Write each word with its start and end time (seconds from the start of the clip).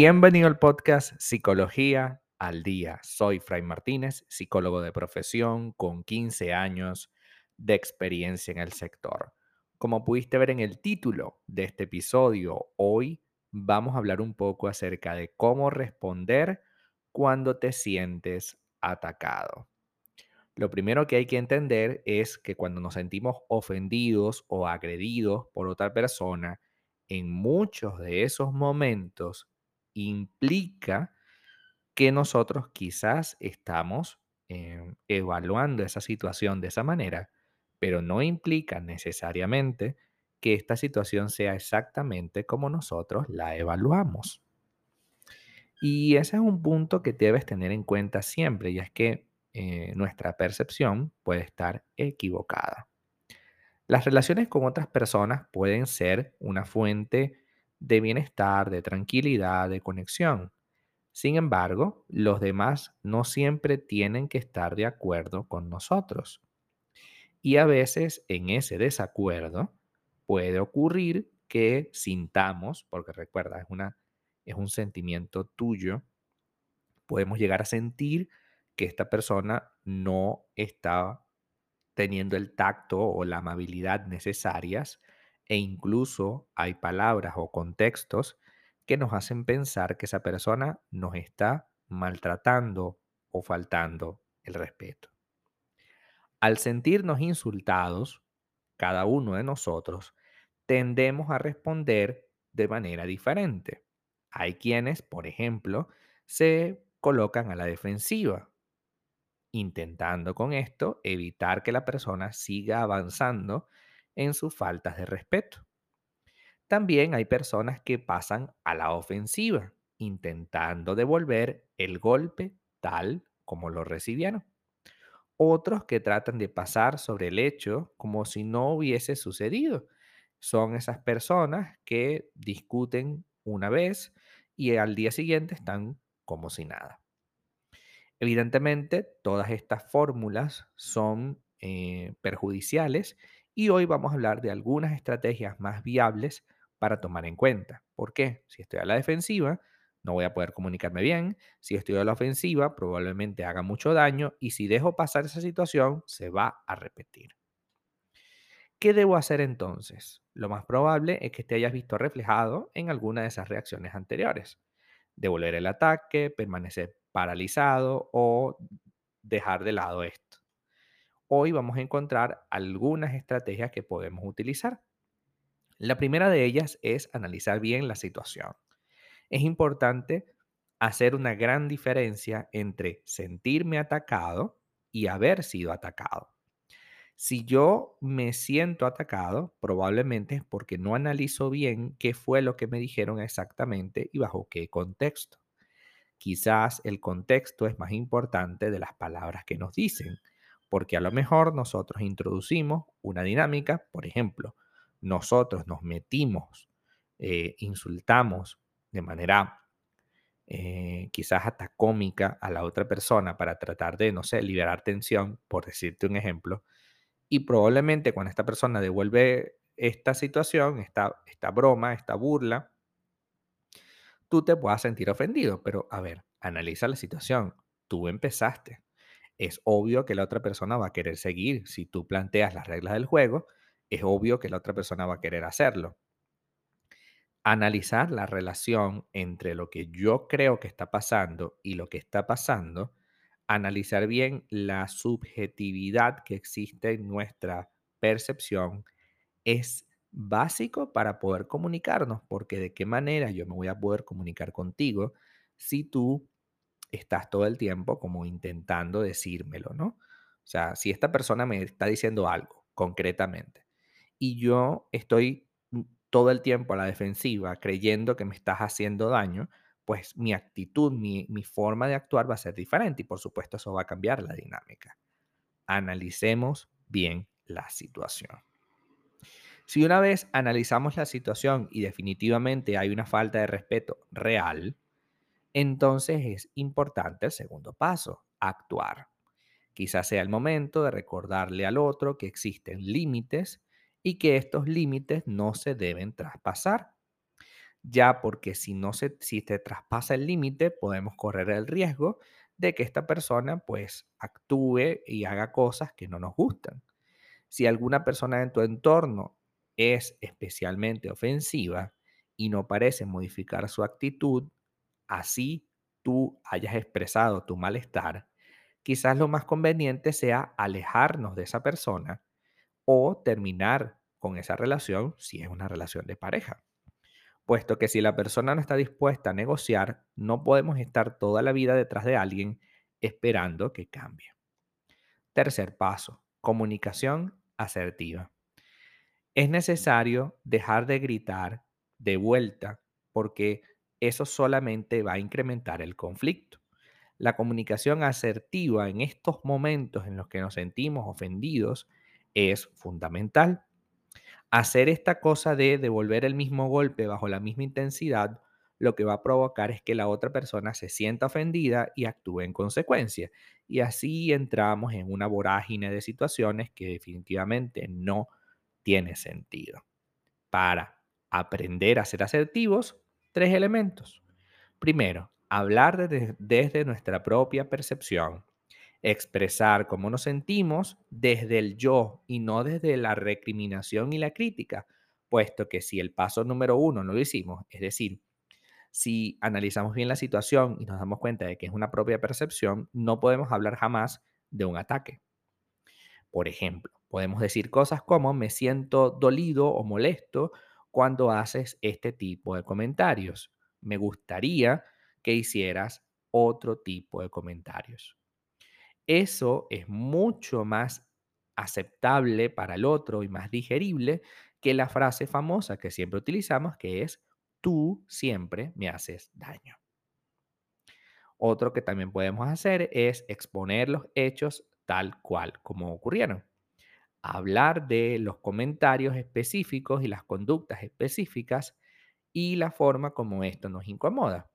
Bienvenido 0.00 0.46
al 0.46 0.60
podcast 0.60 1.14
Psicología 1.18 2.22
al 2.38 2.62
Día. 2.62 3.00
Soy 3.02 3.40
Fray 3.40 3.62
Martínez, 3.62 4.24
psicólogo 4.28 4.80
de 4.80 4.92
profesión 4.92 5.72
con 5.72 6.04
15 6.04 6.54
años 6.54 7.10
de 7.56 7.74
experiencia 7.74 8.52
en 8.52 8.58
el 8.58 8.70
sector. 8.72 9.32
Como 9.76 10.04
pudiste 10.04 10.38
ver 10.38 10.50
en 10.50 10.60
el 10.60 10.78
título 10.78 11.40
de 11.48 11.64
este 11.64 11.82
episodio, 11.82 12.66
hoy 12.76 13.24
vamos 13.50 13.96
a 13.96 13.98
hablar 13.98 14.20
un 14.20 14.34
poco 14.34 14.68
acerca 14.68 15.16
de 15.16 15.34
cómo 15.36 15.68
responder 15.68 16.62
cuando 17.10 17.56
te 17.56 17.72
sientes 17.72 18.56
atacado. 18.80 19.68
Lo 20.54 20.70
primero 20.70 21.08
que 21.08 21.16
hay 21.16 21.26
que 21.26 21.38
entender 21.38 22.04
es 22.06 22.38
que 22.38 22.54
cuando 22.54 22.80
nos 22.80 22.94
sentimos 22.94 23.38
ofendidos 23.48 24.44
o 24.46 24.68
agredidos 24.68 25.48
por 25.52 25.66
otra 25.66 25.92
persona, 25.92 26.60
en 27.08 27.32
muchos 27.32 27.98
de 27.98 28.22
esos 28.22 28.52
momentos 28.52 29.48
implica 30.06 31.14
que 31.94 32.12
nosotros 32.12 32.68
quizás 32.72 33.36
estamos 33.40 34.20
em, 34.48 34.94
evaluando 35.08 35.82
esa 35.82 36.00
situación 36.00 36.60
de 36.60 36.68
esa 36.68 36.82
manera, 36.82 37.30
pero 37.78 38.02
no 38.02 38.22
implica 38.22 38.80
necesariamente 38.80 39.96
que 40.40 40.54
esta 40.54 40.76
situación 40.76 41.30
sea 41.30 41.54
exactamente 41.54 42.46
como 42.46 42.70
nosotros 42.70 43.26
la 43.28 43.56
evaluamos. 43.56 44.42
Y 45.80 46.16
ese 46.16 46.36
es 46.36 46.42
un 46.42 46.62
punto 46.62 47.02
que 47.02 47.12
debes 47.12 47.46
tener 47.46 47.72
en 47.72 47.82
cuenta 47.84 48.22
siempre, 48.22 48.70
y 48.70 48.78
es 48.78 48.90
que 48.90 49.28
eh, 49.54 49.92
nuestra 49.96 50.36
percepción 50.36 51.12
puede 51.22 51.40
estar 51.40 51.84
equivocada. 51.96 52.88
Las 53.86 54.04
relaciones 54.04 54.48
con 54.48 54.64
otras 54.64 54.86
personas 54.86 55.48
pueden 55.50 55.86
ser 55.86 56.34
una 56.38 56.64
fuente 56.64 57.40
de 57.80 58.00
bienestar, 58.00 58.70
de 58.70 58.82
tranquilidad, 58.82 59.68
de 59.68 59.80
conexión. 59.80 60.52
Sin 61.12 61.36
embargo, 61.36 62.04
los 62.08 62.40
demás 62.40 62.94
no 63.02 63.24
siempre 63.24 63.78
tienen 63.78 64.28
que 64.28 64.38
estar 64.38 64.76
de 64.76 64.86
acuerdo 64.86 65.48
con 65.48 65.68
nosotros. 65.68 66.40
Y 67.42 67.56
a 67.56 67.66
veces 67.66 68.24
en 68.28 68.50
ese 68.50 68.78
desacuerdo 68.78 69.72
puede 70.26 70.60
ocurrir 70.60 71.32
que 71.48 71.90
sintamos, 71.92 72.84
porque 72.90 73.12
recuerda, 73.12 73.60
es, 73.60 73.66
una, 73.68 73.98
es 74.44 74.54
un 74.54 74.68
sentimiento 74.68 75.46
tuyo, 75.46 76.02
podemos 77.06 77.38
llegar 77.38 77.62
a 77.62 77.64
sentir 77.64 78.28
que 78.76 78.84
esta 78.84 79.08
persona 79.10 79.72
no 79.84 80.44
está 80.54 81.24
teniendo 81.94 82.36
el 82.36 82.54
tacto 82.54 83.00
o 83.00 83.24
la 83.24 83.38
amabilidad 83.38 84.06
necesarias 84.06 85.00
e 85.48 85.56
incluso 85.56 86.48
hay 86.54 86.74
palabras 86.74 87.34
o 87.36 87.50
contextos 87.50 88.38
que 88.86 88.96
nos 88.96 89.12
hacen 89.12 89.44
pensar 89.44 89.96
que 89.96 90.06
esa 90.06 90.22
persona 90.22 90.80
nos 90.90 91.14
está 91.14 91.70
maltratando 91.88 93.00
o 93.30 93.42
faltando 93.42 94.22
el 94.42 94.54
respeto. 94.54 95.10
Al 96.40 96.58
sentirnos 96.58 97.20
insultados, 97.20 98.22
cada 98.76 99.04
uno 99.04 99.34
de 99.34 99.42
nosotros, 99.42 100.14
tendemos 100.66 101.30
a 101.30 101.38
responder 101.38 102.28
de 102.52 102.68
manera 102.68 103.04
diferente. 103.04 103.84
Hay 104.30 104.54
quienes, 104.54 105.02
por 105.02 105.26
ejemplo, 105.26 105.88
se 106.26 106.84
colocan 107.00 107.50
a 107.50 107.56
la 107.56 107.64
defensiva 107.64 108.50
intentando 109.52 110.34
con 110.34 110.52
esto 110.52 111.00
evitar 111.04 111.62
que 111.62 111.72
la 111.72 111.84
persona 111.84 112.32
siga 112.32 112.82
avanzando 112.82 113.68
en 114.18 114.34
sus 114.34 114.54
faltas 114.54 114.96
de 114.96 115.06
respeto. 115.06 115.64
También 116.66 117.14
hay 117.14 117.24
personas 117.24 117.80
que 117.80 117.98
pasan 117.98 118.52
a 118.64 118.74
la 118.74 118.92
ofensiva, 118.92 119.72
intentando 119.96 120.96
devolver 120.96 121.64
el 121.78 121.98
golpe 122.00 122.52
tal 122.80 123.24
como 123.44 123.70
lo 123.70 123.84
recibieron. 123.84 124.44
Otros 125.36 125.84
que 125.84 126.00
tratan 126.00 126.36
de 126.38 126.48
pasar 126.48 126.98
sobre 126.98 127.28
el 127.28 127.38
hecho 127.38 127.94
como 127.96 128.24
si 128.24 128.42
no 128.42 128.72
hubiese 128.74 129.14
sucedido. 129.14 129.86
Son 130.40 130.74
esas 130.74 130.98
personas 130.98 131.78
que 131.84 132.28
discuten 132.34 133.24
una 133.44 133.68
vez 133.70 134.12
y 134.56 134.76
al 134.76 134.96
día 134.96 135.12
siguiente 135.12 135.54
están 135.54 136.00
como 136.24 136.50
si 136.50 136.64
nada. 136.64 137.00
Evidentemente, 138.18 139.08
todas 139.22 139.50
estas 139.50 139.88
fórmulas 139.92 140.66
son 140.74 141.40
eh, 141.60 142.14
perjudiciales 142.20 143.16
y 143.58 143.70
hoy 143.70 143.86
vamos 143.86 144.12
a 144.12 144.14
hablar 144.14 144.40
de 144.40 144.52
algunas 144.52 144.92
estrategias 144.92 145.58
más 145.58 145.82
viables 145.82 146.46
para 146.78 147.00
tomar 147.00 147.26
en 147.26 147.34
cuenta. 147.34 147.82
¿Por 147.96 148.12
qué? 148.12 148.44
Si 148.46 148.62
estoy 148.62 148.78
a 148.78 148.84
la 148.84 148.94
defensiva, 148.94 149.60
no 150.04 150.12
voy 150.12 150.24
a 150.24 150.32
poder 150.32 150.52
comunicarme 150.52 151.02
bien. 151.02 151.36
Si 151.58 151.74
estoy 151.74 151.96
a 151.96 152.04
la 152.04 152.12
ofensiva, 152.12 152.76
probablemente 152.76 153.44
haga 153.44 153.62
mucho 153.62 153.94
daño 153.94 154.34
y 154.38 154.52
si 154.52 154.68
dejo 154.68 154.94
pasar 154.94 155.24
esa 155.26 155.40
situación, 155.40 156.04
se 156.06 156.30
va 156.30 156.62
a 156.68 156.76
repetir. 156.76 157.32
¿Qué 158.78 158.92
debo 158.94 159.16
hacer 159.16 159.40
entonces? 159.40 160.22
Lo 160.34 160.48
más 160.48 160.64
probable 160.64 161.18
es 161.22 161.32
que 161.32 161.42
te 161.44 161.56
hayas 161.56 161.72
visto 161.72 161.98
reflejado 161.98 162.70
en 162.74 162.90
alguna 162.90 163.22
de 163.22 163.28
esas 163.28 163.48
reacciones 163.48 163.94
anteriores. 163.94 164.60
Devolver 165.16 165.54
el 165.54 165.66
ataque, 165.66 166.30
permanecer 166.30 166.96
paralizado 167.12 168.10
o 168.12 168.56
dejar 169.22 169.64
de 169.64 169.72
lado 169.72 170.04
esto. 170.04 170.27
Hoy 171.30 171.52
vamos 171.52 171.76
a 171.76 171.82
encontrar 171.82 172.46
algunas 172.48 173.14
estrategias 173.14 173.70
que 173.70 173.82
podemos 173.82 174.24
utilizar. 174.24 174.80
La 175.76 175.98
primera 175.98 176.30
de 176.30 176.46
ellas 176.46 176.78
es 176.80 177.10
analizar 177.12 177.60
bien 177.60 177.86
la 177.86 177.96
situación. 177.96 178.56
Es 179.28 179.42
importante 179.42 180.24
hacer 180.78 181.14
una 181.14 181.34
gran 181.34 181.68
diferencia 181.68 182.48
entre 182.52 183.02
sentirme 183.04 183.76
atacado 183.78 184.58
y 184.90 185.08
haber 185.08 185.44
sido 185.44 185.70
atacado. 185.70 186.32
Si 187.14 187.44
yo 187.44 187.98
me 188.00 188.32
siento 188.32 188.86
atacado, 188.86 189.54
probablemente 189.60 190.36
es 190.36 190.44
porque 190.44 190.78
no 190.78 190.94
analizo 190.94 191.50
bien 191.50 191.94
qué 191.98 192.14
fue 192.14 192.40
lo 192.40 192.56
que 192.56 192.68
me 192.68 192.78
dijeron 192.78 193.20
exactamente 193.20 194.08
y 194.14 194.18
bajo 194.18 194.48
qué 194.48 194.70
contexto. 194.70 195.36
Quizás 196.16 196.80
el 196.84 197.00
contexto 197.00 197.66
es 197.66 197.78
más 197.78 197.92
importante 197.92 198.70
de 198.70 198.78
las 198.78 198.94
palabras 198.94 199.44
que 199.44 199.58
nos 199.58 199.74
dicen, 199.74 200.20
porque 200.68 200.96
a 200.96 201.00
lo 201.00 201.10
mejor 201.10 201.54
nosotros 201.54 202.02
introducimos 202.02 202.84
una 203.02 203.22
dinámica, 203.22 203.86
por 203.90 204.06
ejemplo, 204.06 204.54
nosotros 205.00 205.66
nos 205.66 205.82
metimos, 205.82 206.68
eh, 207.18 207.54
insultamos 207.58 208.58
de 208.90 209.02
manera 209.02 209.60
eh, 210.46 211.10
quizás 211.12 211.44
hasta 211.46 211.68
cómica 211.68 212.38
a 212.40 212.50
la 212.50 212.64
otra 212.64 212.88
persona 212.88 213.36
para 213.36 213.58
tratar 213.58 213.96
de, 213.98 214.12
no 214.12 214.22
sé, 214.22 214.42
liberar 214.42 214.82
tensión, 214.82 215.38
por 215.46 215.66
decirte 215.66 216.06
un 216.06 216.16
ejemplo, 216.16 216.64
y 217.28 217.40
probablemente 217.40 218.12
cuando 218.12 218.30
esta 218.30 218.46
persona 218.46 218.80
devuelve 218.80 219.56
esta 219.76 220.14
situación, 220.14 220.80
esta, 220.80 221.20
esta 221.26 221.50
broma, 221.50 221.92
esta 221.92 222.14
burla, 222.14 222.72
tú 224.28 224.44
te 224.44 224.56
puedas 224.56 224.82
sentir 224.82 225.10
ofendido, 225.10 225.62
pero 225.62 225.88
a 225.90 226.00
ver, 226.00 226.24
analiza 226.40 226.88
la 226.88 226.96
situación. 226.96 227.54
Tú 227.86 228.08
empezaste. 228.08 228.82
Es 229.38 229.60
obvio 229.64 230.04
que 230.04 230.14
la 230.14 230.24
otra 230.24 230.42
persona 230.42 230.76
va 230.76 230.88
a 230.88 230.92
querer 230.92 231.16
seguir. 231.16 231.66
Si 231.68 231.86
tú 231.86 232.06
planteas 232.06 232.54
las 232.54 232.66
reglas 232.66 232.94
del 232.94 233.06
juego, 233.06 233.46
es 233.90 234.02
obvio 234.04 234.38
que 234.40 234.48
la 234.48 234.58
otra 234.58 234.74
persona 234.74 235.06
va 235.06 235.14
a 235.14 235.20
querer 235.20 235.44
hacerlo. 235.44 235.96
Analizar 237.44 238.10
la 238.10 238.26
relación 238.26 239.06
entre 239.12 239.54
lo 239.54 239.70
que 239.70 239.88
yo 239.88 240.28
creo 240.28 240.60
que 240.60 240.68
está 240.68 240.90
pasando 240.90 241.56
y 241.62 241.74
lo 241.74 241.88
que 241.88 241.96
está 241.96 242.26
pasando, 242.26 242.92
analizar 243.46 244.06
bien 244.06 244.44
la 244.50 244.86
subjetividad 244.88 246.24
que 246.24 246.34
existe 246.34 246.92
en 246.92 247.08
nuestra 247.08 247.70
percepción, 248.00 248.84
es 249.44 249.86
básico 250.10 250.92
para 250.92 251.18
poder 251.20 251.46
comunicarnos, 251.46 252.22
porque 252.28 252.58
de 252.60 252.74
qué 252.74 252.86
manera 252.86 253.30
yo 253.30 253.46
me 253.46 253.54
voy 253.54 253.68
a 253.68 253.78
poder 253.78 254.04
comunicar 254.04 254.52
contigo 254.52 255.14
si 255.56 255.84
tú 255.84 256.28
estás 256.90 257.30
todo 257.30 257.46
el 257.46 257.58
tiempo 257.58 257.98
como 257.98 258.24
intentando 258.24 259.00
decírmelo, 259.02 259.72
¿no? 259.74 259.86
O 259.86 260.50
sea, 260.50 260.76
si 260.76 260.90
esta 260.90 261.12
persona 261.12 261.44
me 261.46 261.62
está 261.62 261.86
diciendo 261.86 262.28
algo 262.28 262.66
concretamente 262.74 263.66
y 264.18 264.38
yo 264.38 264.88
estoy 264.92 265.46
todo 266.10 266.30
el 266.30 266.40
tiempo 266.40 266.72
a 266.72 266.76
la 266.76 266.86
defensiva 266.86 267.56
creyendo 267.56 268.16
que 268.16 268.24
me 268.24 268.34
estás 268.34 268.58
haciendo 268.60 269.10
daño, 269.10 269.50
pues 269.84 270.16
mi 270.16 270.32
actitud, 270.32 270.92
mi, 270.92 271.26
mi 271.28 271.42
forma 271.42 271.86
de 271.86 271.94
actuar 271.94 272.28
va 272.28 272.34
a 272.34 272.38
ser 272.38 272.54
diferente 272.54 273.02
y 273.02 273.04
por 273.04 273.18
supuesto 273.18 273.56
eso 273.56 273.72
va 273.72 273.82
a 273.82 273.86
cambiar 273.86 274.22
la 274.22 274.34
dinámica. 274.34 274.98
Analicemos 275.66 276.70
bien 276.88 277.28
la 277.44 277.68
situación. 277.68 278.38
Si 279.66 279.84
una 279.84 280.00
vez 280.00 280.28
analizamos 280.32 280.96
la 280.96 281.04
situación 281.04 281.68
y 281.70 281.82
definitivamente 281.82 282.78
hay 282.78 282.88
una 282.88 283.04
falta 283.04 283.40
de 283.40 283.46
respeto 283.46 283.98
real, 284.10 284.76
entonces 285.54 286.22
es 286.26 286.50
importante 286.54 287.26
el 287.26 287.32
segundo 287.32 287.72
paso, 287.72 288.24
actuar. 288.40 289.08
Quizás 289.74 290.08
sea 290.08 290.22
el 290.22 290.28
momento 290.28 290.84
de 290.84 290.90
recordarle 290.92 291.66
al 291.66 291.78
otro 291.78 292.18
que 292.18 292.26
existen 292.26 292.80
límites 292.84 293.62
y 294.02 294.18
que 294.18 294.36
estos 294.36 294.68
límites 294.68 295.24
no 295.26 295.54
se 295.54 295.74
deben 295.74 296.14
traspasar. 296.14 296.94
ya 297.82 298.20
porque 298.20 298.54
si 298.54 298.74
no 298.74 298.92
se, 298.92 299.16
si 299.20 299.42
traspasa 299.42 300.14
el 300.14 300.26
límite, 300.26 300.70
podemos 300.70 301.14
correr 301.16 301.50
el 301.50 301.66
riesgo 301.66 302.18
de 302.56 302.74
que 302.74 302.82
esta 302.82 303.06
persona 303.06 303.58
pues 303.58 304.08
actúe 304.18 305.00
y 305.06 305.24
haga 305.24 305.52
cosas 305.52 305.92
que 305.94 306.08
no 306.08 306.18
nos 306.18 306.34
gustan. 306.34 306.82
Si 307.48 307.66
alguna 307.66 308.04
persona 308.04 308.42
en 308.42 308.52
tu 308.52 308.60
entorno 308.62 309.38
es 309.76 310.18
especialmente 310.20 311.10
ofensiva 311.10 311.94
y 312.36 312.50
no 312.50 312.66
parece 312.68 313.06
modificar 313.06 313.68
su 313.68 313.84
actitud, 313.84 314.48
así 315.08 315.68
tú 316.02 316.40
hayas 316.44 316.74
expresado 316.74 317.44
tu 317.44 317.56
malestar, 317.56 318.28
quizás 318.82 319.16
lo 319.16 319.28
más 319.28 319.44
conveniente 319.44 320.12
sea 320.12 320.54
alejarnos 320.56 321.34
de 321.34 321.42
esa 321.42 321.62
persona 321.62 322.22
o 322.84 323.20
terminar 323.24 323.98
con 324.18 324.38
esa 324.38 324.56
relación 324.56 325.14
si 325.18 325.42
es 325.42 325.48
una 325.48 325.68
relación 325.68 326.06
de 326.06 326.16
pareja. 326.16 326.62
Puesto 327.44 327.78
que 327.78 327.88
si 327.88 328.00
la 328.00 328.14
persona 328.14 328.54
no 328.54 328.60
está 328.60 328.76
dispuesta 328.76 329.30
a 329.30 329.34
negociar, 329.34 330.04
no 330.16 330.44
podemos 330.44 330.78
estar 330.78 331.18
toda 331.18 331.42
la 331.42 331.52
vida 331.52 331.74
detrás 331.74 332.04
de 332.04 332.16
alguien 332.16 332.60
esperando 333.00 333.72
que 333.72 333.88
cambie. 333.88 334.34
Tercer 335.32 335.76
paso, 335.76 336.22
comunicación 336.40 337.40
asertiva. 337.56 338.30
Es 339.34 339.48
necesario 339.48 340.38
dejar 340.44 340.86
de 340.86 340.98
gritar 340.98 341.64
de 341.98 342.16
vuelta 342.16 342.80
porque 343.12 343.62
eso 344.00 344.24
solamente 344.24 345.02
va 345.02 345.14
a 345.14 345.18
incrementar 345.18 345.82
el 345.82 345.96
conflicto. 345.96 346.58
La 347.18 347.36
comunicación 347.36 348.02
asertiva 348.02 348.88
en 348.88 349.00
estos 349.00 349.40
momentos 349.44 350.06
en 350.06 350.16
los 350.16 350.28
que 350.28 350.40
nos 350.40 350.54
sentimos 350.54 351.04
ofendidos 351.08 351.88
es 352.34 352.68
fundamental. 352.74 353.62
Hacer 354.50 354.88
esta 354.88 355.20
cosa 355.20 355.56
de 355.56 355.78
devolver 355.78 356.24
el 356.24 356.34
mismo 356.34 356.68
golpe 356.68 357.06
bajo 357.06 357.28
la 357.28 357.40
misma 357.40 357.64
intensidad 357.64 358.40
lo 358.78 358.94
que 358.94 359.04
va 359.04 359.14
a 359.14 359.22
provocar 359.22 359.70
es 359.70 359.82
que 359.82 359.94
la 359.94 360.08
otra 360.08 360.32
persona 360.32 360.72
se 360.74 360.88
sienta 360.88 361.26
ofendida 361.26 361.92
y 361.96 362.04
actúe 362.04 362.42
en 362.42 362.52
consecuencia. 362.52 363.30
Y 363.66 363.80
así 363.80 364.32
entramos 364.32 364.92
en 364.94 365.10
una 365.12 365.26
vorágine 365.26 365.90
de 365.90 366.00
situaciones 366.00 366.70
que 366.70 366.86
definitivamente 366.86 367.88
no 367.88 368.28
tiene 368.82 369.16
sentido. 369.16 369.84
Para 370.50 371.02
aprender 371.30 371.98
a 371.98 372.04
ser 372.04 372.22
asertivos, 372.22 372.96
tres 373.32 373.54
elementos. 373.54 374.22
Primero, 374.78 375.30
hablar 375.48 376.08
desde 376.08 376.84
nuestra 376.84 377.22
propia 377.22 377.68
percepción. 377.68 378.44
Expresar 379.02 379.86
cómo 379.86 380.10
nos 380.10 380.22
sentimos 380.22 380.98
desde 381.08 381.58
el 381.58 381.76
yo 381.76 382.22
y 382.26 382.40
no 382.40 382.64
desde 382.64 382.96
la 382.96 383.14
recriminación 383.14 384.12
y 384.12 384.18
la 384.18 384.32
crítica, 384.32 384.86
puesto 385.28 385.68
que 385.68 385.80
si 385.80 386.00
el 386.00 386.12
paso 386.12 386.44
número 386.44 386.76
uno 386.76 387.04
no 387.04 387.12
lo 387.12 387.20
hicimos, 387.20 387.64
es 387.70 387.80
decir, 387.80 388.20
si 388.90 389.38
analizamos 389.40 389.94
bien 389.94 390.08
la 390.08 390.16
situación 390.16 390.76
y 390.80 390.86
nos 390.86 390.98
damos 390.98 391.18
cuenta 391.18 391.46
de 391.46 391.56
que 391.56 391.66
es 391.66 391.72
una 391.72 391.90
propia 391.90 392.20
percepción, 392.20 392.88
no 392.92 393.20
podemos 393.20 393.52
hablar 393.52 393.76
jamás 393.76 394.24
de 394.50 394.64
un 394.64 394.76
ataque. 394.76 395.20
Por 396.30 396.48
ejemplo, 396.48 396.92
podemos 397.08 397.40
decir 397.40 397.70
cosas 397.70 398.02
como 398.02 398.34
me 398.34 398.50
siento 398.50 399.10
dolido 399.10 399.68
o 399.68 399.84
molesto 399.84 400.52
cuando 400.90 401.30
haces 401.30 401.78
este 401.82 402.12
tipo 402.12 402.56
de 402.56 402.62
comentarios. 402.62 403.52
Me 403.80 403.96
gustaría 403.96 404.84
que 405.22 405.34
hicieras 405.34 406.04
otro 406.30 406.78
tipo 406.78 407.22
de 407.22 407.30
comentarios. 407.30 408.16
Eso 409.06 409.66
es 409.70 409.88
mucho 409.88 410.64
más 410.64 411.08
aceptable 411.56 412.50
para 412.50 412.74
el 412.74 412.84
otro 412.84 413.22
y 413.22 413.28
más 413.28 413.50
digerible 413.50 414.22
que 414.60 414.74
la 414.74 414.88
frase 414.88 415.26
famosa 415.26 415.76
que 415.78 415.90
siempre 415.90 416.18
utilizamos, 416.18 416.76
que 416.76 417.02
es 417.02 417.24
tú 417.60 418.04
siempre 418.08 418.72
me 418.74 418.88
haces 418.88 419.30
daño. 419.34 419.76
Otro 421.36 421.72
que 421.72 421.82
también 421.82 422.12
podemos 422.12 422.48
hacer 422.48 422.90
es 422.92 423.24
exponer 423.28 423.88
los 423.88 424.06
hechos 424.14 424.68
tal 424.84 425.20
cual 425.22 425.60
como 425.62 425.92
ocurrieron. 425.92 426.44
Hablar 427.22 427.88
de 427.88 428.18
los 428.18 428.38
comentarios 428.38 429.16
específicos 429.16 430.02
y 430.04 430.08
las 430.08 430.22
conductas 430.22 430.82
específicas 430.82 431.76
y 432.32 432.56
la 432.56 432.70
forma 432.70 433.12
como 433.12 433.44
esto 433.44 433.68
nos 433.68 433.88
incomoda. 433.88 434.50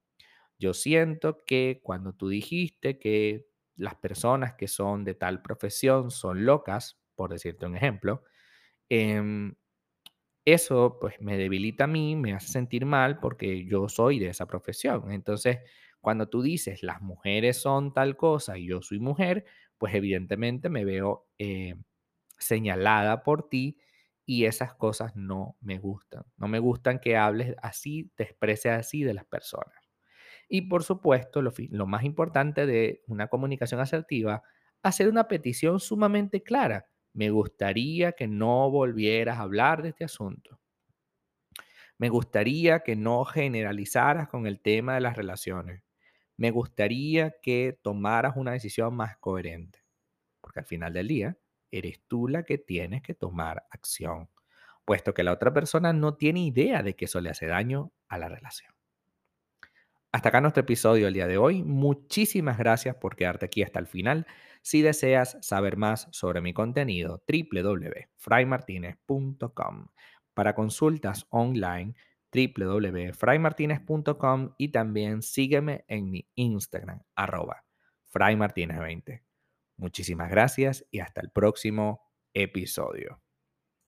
Yo 0.60 0.74
siento 0.74 1.44
que 1.46 1.82
cuando 1.84 2.14
tú 2.14 2.30
dijiste 2.30 3.00
que 3.00 3.48
las 3.76 3.96
personas 3.96 4.54
que 4.56 4.68
son 4.68 5.04
de 5.06 5.16
tal 5.16 5.42
profesión 5.42 6.12
son 6.12 6.46
locas, 6.46 7.00
por 7.16 7.32
decirte 7.32 7.66
un 7.66 7.76
ejemplo, 7.78 8.24
eh, 8.90 9.54
eso 10.46 10.98
pues 11.00 11.16
me 11.22 11.38
debilita 11.38 11.86
a 11.86 11.88
mí, 11.88 12.16
me 12.16 12.34
hace 12.34 12.48
sentir 12.50 12.86
mal 12.86 13.20
porque 13.20 13.66
yo 13.66 13.88
soy 13.90 14.20
de 14.20 14.28
esa 14.30 14.46
profesión. 14.48 15.12
Entonces, 15.12 15.60
cuando 16.02 16.28
tú 16.30 16.42
dices 16.42 16.84
las 16.84 17.02
mujeres 17.02 17.62
son 17.62 17.94
tal 17.94 18.18
cosa 18.18 18.58
y 18.58 18.68
yo 18.68 18.82
soy 18.82 19.00
mujer, 19.00 19.46
pues 19.78 19.94
evidentemente 19.96 20.70
me 20.70 20.84
veo 20.86 21.28
eh, 21.38 21.76
señalada 22.44 23.24
por 23.24 23.50
ti 23.50 23.80
y 24.26 24.46
esas 24.46 24.74
cosas 24.76 25.16
no 25.16 25.58
me 25.62 25.80
gustan. 25.80 26.24
No 26.38 26.48
me 26.48 26.60
gustan 26.60 27.00
que 27.00 27.18
hables 27.18 27.56
así, 27.62 28.12
te 28.16 28.24
expreses 28.24 28.72
así 28.74 29.04
de 29.04 29.14
las 29.14 29.26
personas. 29.26 29.76
Y 30.48 30.64
por 30.64 30.84
supuesto, 30.84 31.42
lo, 31.42 31.52
lo 31.70 31.88
más 31.88 32.04
importante 32.04 32.66
de 32.66 33.04
una 33.08 33.28
comunicación 33.28 33.82
asertiva, 33.82 34.44
hacer 34.82 35.10
una 35.10 35.28
petición 35.28 35.80
sumamente 35.80 36.44
clara 36.44 36.88
me 37.14 37.30
gustaría 37.30 38.14
que 38.14 38.28
no 38.28 38.70
volvieras 38.72 39.38
a 39.38 39.44
hablar 39.44 39.84
de 39.84 39.90
este 39.90 40.04
asunto. 40.04 40.60
Me 42.00 42.10
gustaría 42.10 42.80
que 42.80 42.96
no 42.96 43.24
generalizaras 43.24 44.28
con 44.28 44.48
el 44.48 44.60
tema 44.60 44.96
de 44.96 45.02
las 45.02 45.16
relaciones. 45.16 45.84
Me 46.38 46.50
gustaría 46.50 47.36
que 47.42 47.78
tomaras 47.84 48.36
una 48.36 48.52
decisión 48.54 48.96
más 48.96 49.18
coherente. 49.18 49.80
Porque 50.42 50.62
al 50.62 50.66
final 50.66 50.92
del 50.92 51.08
día, 51.08 51.38
eres 51.78 52.02
tú 52.08 52.28
la 52.28 52.44
que 52.44 52.58
tienes 52.58 53.02
que 53.02 53.14
tomar 53.14 53.66
acción, 53.72 54.30
puesto 54.86 55.14
que 55.14 55.24
la 55.24 55.34
otra 55.34 55.54
persona 55.54 55.92
no 55.94 56.16
tiene 56.16 56.46
idea 56.46 56.84
de 56.84 56.96
que 56.96 57.06
eso 57.06 57.22
le 57.22 57.30
hace 57.30 57.48
daño 57.48 57.94
a 58.08 58.18
la 58.18 58.28
relación. 58.30 58.74
Hasta 60.12 60.30
acá 60.30 60.42
nuestro 60.42 60.62
episodio 60.62 61.08
el 61.08 61.14
día 61.16 61.26
de 61.26 61.38
hoy. 61.38 61.64
Muchísimas 61.64 62.60
gracias 62.60 62.96
por 62.98 63.16
quedarte 63.16 63.48
aquí 63.48 63.64
hasta 63.64 63.80
el 63.80 63.88
final. 63.88 64.28
Si 64.62 64.84
deseas 64.84 65.40
saber 65.42 65.76
más 65.76 66.08
sobre 66.12 66.40
mi 66.40 66.54
contenido, 66.54 67.24
www.fraymartinez.com. 67.28 69.88
Para 70.36 70.54
consultas 70.54 71.26
online, 71.30 71.96
www.fraymartinez.com 72.32 74.54
y 74.58 74.70
también 74.70 75.24
sígueme 75.24 75.84
en 75.88 76.12
mi 76.12 76.28
Instagram, 76.36 77.02
arroba 77.16 77.64
fraymartinez20. 78.14 79.33
Muchísimas 79.78 80.30
gracias 80.30 80.86
y 80.92 81.00
hasta 81.00 81.22
el 81.22 81.32
próximo 81.32 82.02
episodio. 82.34 83.22